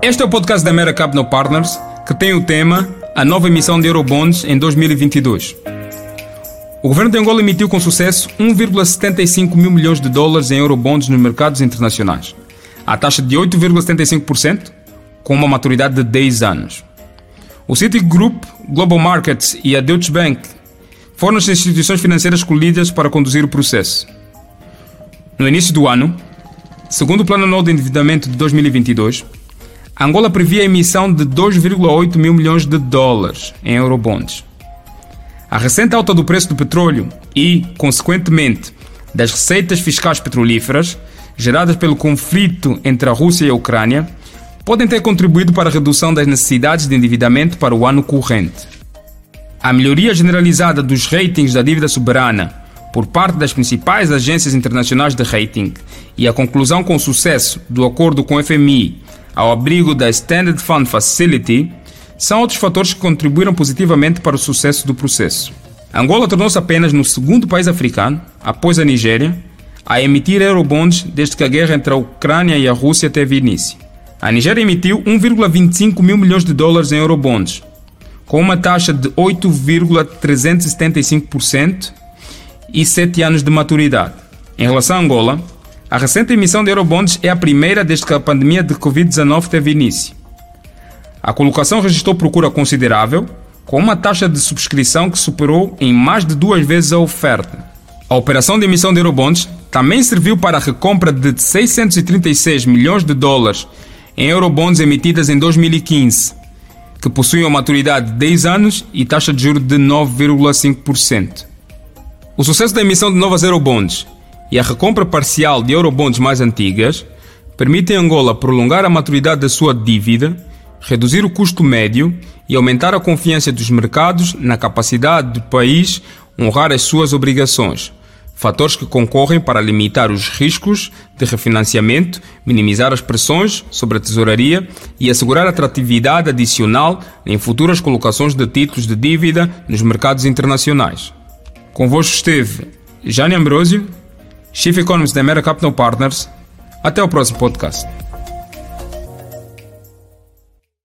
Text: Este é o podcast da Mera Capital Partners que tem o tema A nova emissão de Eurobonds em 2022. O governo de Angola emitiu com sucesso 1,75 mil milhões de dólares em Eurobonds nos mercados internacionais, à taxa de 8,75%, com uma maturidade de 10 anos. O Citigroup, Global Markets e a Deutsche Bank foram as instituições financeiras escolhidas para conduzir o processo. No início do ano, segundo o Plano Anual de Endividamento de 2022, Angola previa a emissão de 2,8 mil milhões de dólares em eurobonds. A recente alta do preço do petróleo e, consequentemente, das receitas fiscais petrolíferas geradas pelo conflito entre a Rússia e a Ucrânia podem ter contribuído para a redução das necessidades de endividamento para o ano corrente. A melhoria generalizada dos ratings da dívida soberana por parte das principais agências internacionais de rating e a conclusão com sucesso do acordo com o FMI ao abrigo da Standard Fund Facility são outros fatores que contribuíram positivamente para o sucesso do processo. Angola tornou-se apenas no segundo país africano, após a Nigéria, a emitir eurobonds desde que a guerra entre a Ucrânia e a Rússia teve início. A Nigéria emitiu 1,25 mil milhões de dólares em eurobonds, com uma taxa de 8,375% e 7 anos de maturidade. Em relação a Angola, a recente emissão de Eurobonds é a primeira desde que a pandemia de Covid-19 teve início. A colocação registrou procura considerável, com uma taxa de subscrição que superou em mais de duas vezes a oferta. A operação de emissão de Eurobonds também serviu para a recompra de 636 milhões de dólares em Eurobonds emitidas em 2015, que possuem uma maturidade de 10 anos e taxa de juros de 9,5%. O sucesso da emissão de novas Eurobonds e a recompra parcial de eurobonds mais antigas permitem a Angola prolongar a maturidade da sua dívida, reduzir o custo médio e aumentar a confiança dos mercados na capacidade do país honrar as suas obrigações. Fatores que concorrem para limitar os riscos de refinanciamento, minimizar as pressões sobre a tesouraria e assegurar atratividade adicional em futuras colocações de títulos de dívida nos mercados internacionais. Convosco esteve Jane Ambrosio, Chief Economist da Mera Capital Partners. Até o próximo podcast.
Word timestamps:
Este 0.00 0.22
é 0.22 0.24
o 0.24 0.28
podcast 0.28 0.64
da 0.64 0.72
Mera 0.72 0.94
Capital 0.94 1.24
Partners 1.24 1.76
que 2.06 2.14
tem 2.14 2.32
o 2.32 2.42
tema 2.44 2.88
A 3.16 3.24
nova 3.24 3.48
emissão 3.48 3.80
de 3.80 3.88
Eurobonds 3.88 4.44
em 4.44 4.56
2022. 4.56 5.56
O 6.80 6.88
governo 6.88 7.10
de 7.10 7.18
Angola 7.18 7.40
emitiu 7.40 7.68
com 7.68 7.80
sucesso 7.80 8.28
1,75 8.38 9.56
mil 9.56 9.72
milhões 9.72 10.00
de 10.00 10.08
dólares 10.08 10.52
em 10.52 10.58
Eurobonds 10.58 11.08
nos 11.08 11.20
mercados 11.20 11.60
internacionais, 11.60 12.34
à 12.86 12.96
taxa 12.96 13.20
de 13.20 13.36
8,75%, 13.36 14.70
com 15.24 15.34
uma 15.34 15.48
maturidade 15.48 15.96
de 15.96 16.04
10 16.04 16.42
anos. 16.44 16.84
O 17.66 17.74
Citigroup, 17.74 18.44
Global 18.68 19.00
Markets 19.00 19.58
e 19.64 19.76
a 19.76 19.80
Deutsche 19.80 20.12
Bank 20.12 20.40
foram 21.16 21.38
as 21.38 21.48
instituições 21.48 22.00
financeiras 22.00 22.38
escolhidas 22.40 22.92
para 22.92 23.10
conduzir 23.10 23.44
o 23.44 23.48
processo. 23.48 24.06
No 25.36 25.48
início 25.48 25.74
do 25.74 25.88
ano, 25.88 26.16
segundo 26.88 27.22
o 27.22 27.24
Plano 27.24 27.44
Anual 27.44 27.64
de 27.64 27.72
Endividamento 27.72 28.30
de 28.30 28.36
2022, 28.36 29.24
Angola 30.00 30.30
previa 30.30 30.62
a 30.62 30.64
emissão 30.64 31.12
de 31.12 31.24
2,8 31.24 32.16
mil 32.16 32.32
milhões 32.32 32.64
de 32.64 32.78
dólares 32.78 33.52
em 33.64 33.74
eurobonds. 33.74 34.44
A 35.50 35.58
recente 35.58 35.92
alta 35.92 36.14
do 36.14 36.22
preço 36.22 36.48
do 36.50 36.54
petróleo 36.54 37.08
e, 37.34 37.66
consequentemente, 37.76 38.72
das 39.12 39.32
receitas 39.32 39.80
fiscais 39.80 40.20
petrolíferas 40.20 40.96
geradas 41.36 41.74
pelo 41.74 41.96
conflito 41.96 42.78
entre 42.84 43.08
a 43.08 43.12
Rússia 43.12 43.46
e 43.46 43.50
a 43.50 43.54
Ucrânia 43.54 44.08
podem 44.64 44.86
ter 44.86 45.00
contribuído 45.00 45.52
para 45.52 45.68
a 45.68 45.72
redução 45.72 46.14
das 46.14 46.28
necessidades 46.28 46.86
de 46.86 46.94
endividamento 46.94 47.58
para 47.58 47.74
o 47.74 47.84
ano 47.84 48.02
corrente. 48.02 48.68
A 49.60 49.72
melhoria 49.72 50.14
generalizada 50.14 50.80
dos 50.80 51.06
ratings 51.06 51.54
da 51.54 51.62
dívida 51.62 51.88
soberana 51.88 52.54
por 52.92 53.04
parte 53.06 53.36
das 53.36 53.52
principais 53.52 54.12
agências 54.12 54.54
internacionais 54.54 55.16
de 55.16 55.24
rating 55.24 55.74
e 56.16 56.28
a 56.28 56.32
conclusão 56.32 56.84
com 56.84 56.96
sucesso 57.00 57.60
do 57.68 57.84
acordo 57.84 58.22
com 58.22 58.36
o 58.36 58.44
FMI 58.44 59.07
ao 59.38 59.52
abrigo 59.52 59.94
da 59.94 60.10
Standard 60.10 60.60
Fund 60.60 60.88
Facility 60.88 61.70
são 62.18 62.40
outros 62.40 62.58
fatores 62.58 62.92
que 62.92 62.98
contribuíram 62.98 63.54
positivamente 63.54 64.20
para 64.20 64.34
o 64.34 64.38
sucesso 64.38 64.84
do 64.84 64.92
processo. 64.92 65.52
Angola 65.94 66.26
tornou-se 66.26 66.58
apenas 66.58 66.92
no 66.92 67.04
segundo 67.04 67.46
país 67.46 67.68
africano, 67.68 68.20
após 68.42 68.80
a 68.80 68.84
Nigéria, 68.84 69.38
a 69.86 70.02
emitir 70.02 70.42
eurobonds 70.42 71.04
desde 71.04 71.36
que 71.36 71.44
a 71.44 71.48
guerra 71.48 71.76
entre 71.76 71.92
a 71.92 71.96
Ucrânia 71.96 72.58
e 72.58 72.66
a 72.66 72.72
Rússia 72.72 73.08
teve 73.08 73.36
início. 73.36 73.78
A 74.20 74.32
Nigéria 74.32 74.60
emitiu 74.60 75.00
1,25 75.04 76.02
mil 76.02 76.18
milhões 76.18 76.44
de 76.44 76.52
dólares 76.52 76.90
em 76.90 76.98
eurobonds, 76.98 77.62
com 78.26 78.40
uma 78.40 78.56
taxa 78.56 78.92
de 78.92 79.08
8,375% 79.10 81.92
e 82.74 82.84
7 82.84 83.22
anos 83.22 83.44
de 83.44 83.50
maturidade. 83.52 84.14
Em 84.58 84.66
relação 84.66 84.96
a 84.96 85.00
Angola, 85.00 85.40
a 85.90 85.96
recente 85.96 86.34
emissão 86.34 86.62
de 86.62 86.70
Eurobonds 86.70 87.18
é 87.22 87.30
a 87.30 87.36
primeira 87.36 87.82
desde 87.82 88.04
que 88.04 88.12
a 88.12 88.20
pandemia 88.20 88.62
de 88.62 88.74
Covid-19 88.74 89.48
teve 89.48 89.70
início. 89.70 90.14
A 91.22 91.32
colocação 91.32 91.80
registrou 91.80 92.14
procura 92.14 92.50
considerável, 92.50 93.26
com 93.64 93.78
uma 93.78 93.96
taxa 93.96 94.28
de 94.28 94.38
subscrição 94.38 95.10
que 95.10 95.18
superou 95.18 95.76
em 95.80 95.92
mais 95.92 96.26
de 96.26 96.34
duas 96.34 96.66
vezes 96.66 96.92
a 96.92 96.98
oferta. 96.98 97.66
A 98.08 98.14
operação 98.16 98.58
de 98.58 98.66
emissão 98.66 98.92
de 98.92 99.00
Eurobonds 99.00 99.48
também 99.70 100.02
serviu 100.02 100.36
para 100.36 100.58
a 100.58 100.60
recompra 100.60 101.10
de 101.10 101.40
636 101.40 102.66
milhões 102.66 103.02
de 103.02 103.14
dólares 103.14 103.66
em 104.16 104.28
Eurobonds 104.28 104.80
emitidas 104.80 105.30
em 105.30 105.38
2015, 105.38 106.34
que 107.00 107.08
possuem 107.08 107.44
uma 107.44 107.50
maturidade 107.50 108.10
de 108.10 108.18
10 108.18 108.46
anos 108.46 108.84
e 108.92 109.06
taxa 109.06 109.32
de 109.32 109.42
juros 109.42 109.62
de 109.62 109.76
9,5%. 109.76 111.46
O 112.36 112.44
sucesso 112.44 112.74
da 112.74 112.82
emissão 112.82 113.10
de 113.10 113.18
novas 113.18 113.42
Eurobonds 113.42 114.06
e 114.50 114.58
a 114.58 114.62
recompra 114.62 115.04
parcial 115.04 115.62
de 115.62 115.72
eurobonds 115.72 116.18
mais 116.18 116.40
antigas 116.40 117.04
permitem 117.56 117.96
a 117.96 118.00
Angola 118.00 118.34
prolongar 118.34 118.84
a 118.84 118.88
maturidade 118.88 119.40
da 119.40 119.48
sua 119.48 119.74
dívida, 119.74 120.36
reduzir 120.80 121.24
o 121.24 121.30
custo 121.30 121.64
médio 121.64 122.14
e 122.48 122.54
aumentar 122.56 122.94
a 122.94 123.00
confiança 123.00 123.50
dos 123.52 123.68
mercados 123.68 124.34
na 124.34 124.56
capacidade 124.56 125.32
do 125.32 125.42
país 125.42 126.00
honrar 126.38 126.72
as 126.72 126.82
suas 126.82 127.12
obrigações. 127.12 127.92
Fatores 128.34 128.76
que 128.76 128.86
concorrem 128.86 129.40
para 129.40 129.60
limitar 129.60 130.12
os 130.12 130.28
riscos 130.28 130.92
de 131.18 131.24
refinanciamento, 131.24 132.22
minimizar 132.46 132.92
as 132.92 133.00
pressões 133.00 133.64
sobre 133.68 133.98
a 133.98 134.00
tesouraria 134.00 134.68
e 135.00 135.10
assegurar 135.10 135.48
atratividade 135.48 136.30
adicional 136.30 137.00
em 137.26 137.36
futuras 137.36 137.80
colocações 137.80 138.36
de 138.36 138.46
títulos 138.46 138.86
de 138.86 138.94
dívida 138.94 139.50
nos 139.68 139.82
mercados 139.82 140.24
internacionais. 140.24 141.12
Convosco 141.72 142.14
esteve 142.14 142.68
Jane 143.04 143.34
Ambrosio, 143.34 143.88
Chief 144.58 144.76
Economist 144.76 145.14
da 145.14 145.22
Mera 145.22 145.40
Capital 145.40 145.70
Partners. 145.70 146.28
Até 146.82 147.00
o 147.00 147.08
próximo 147.08 147.38
podcast. 147.38 147.86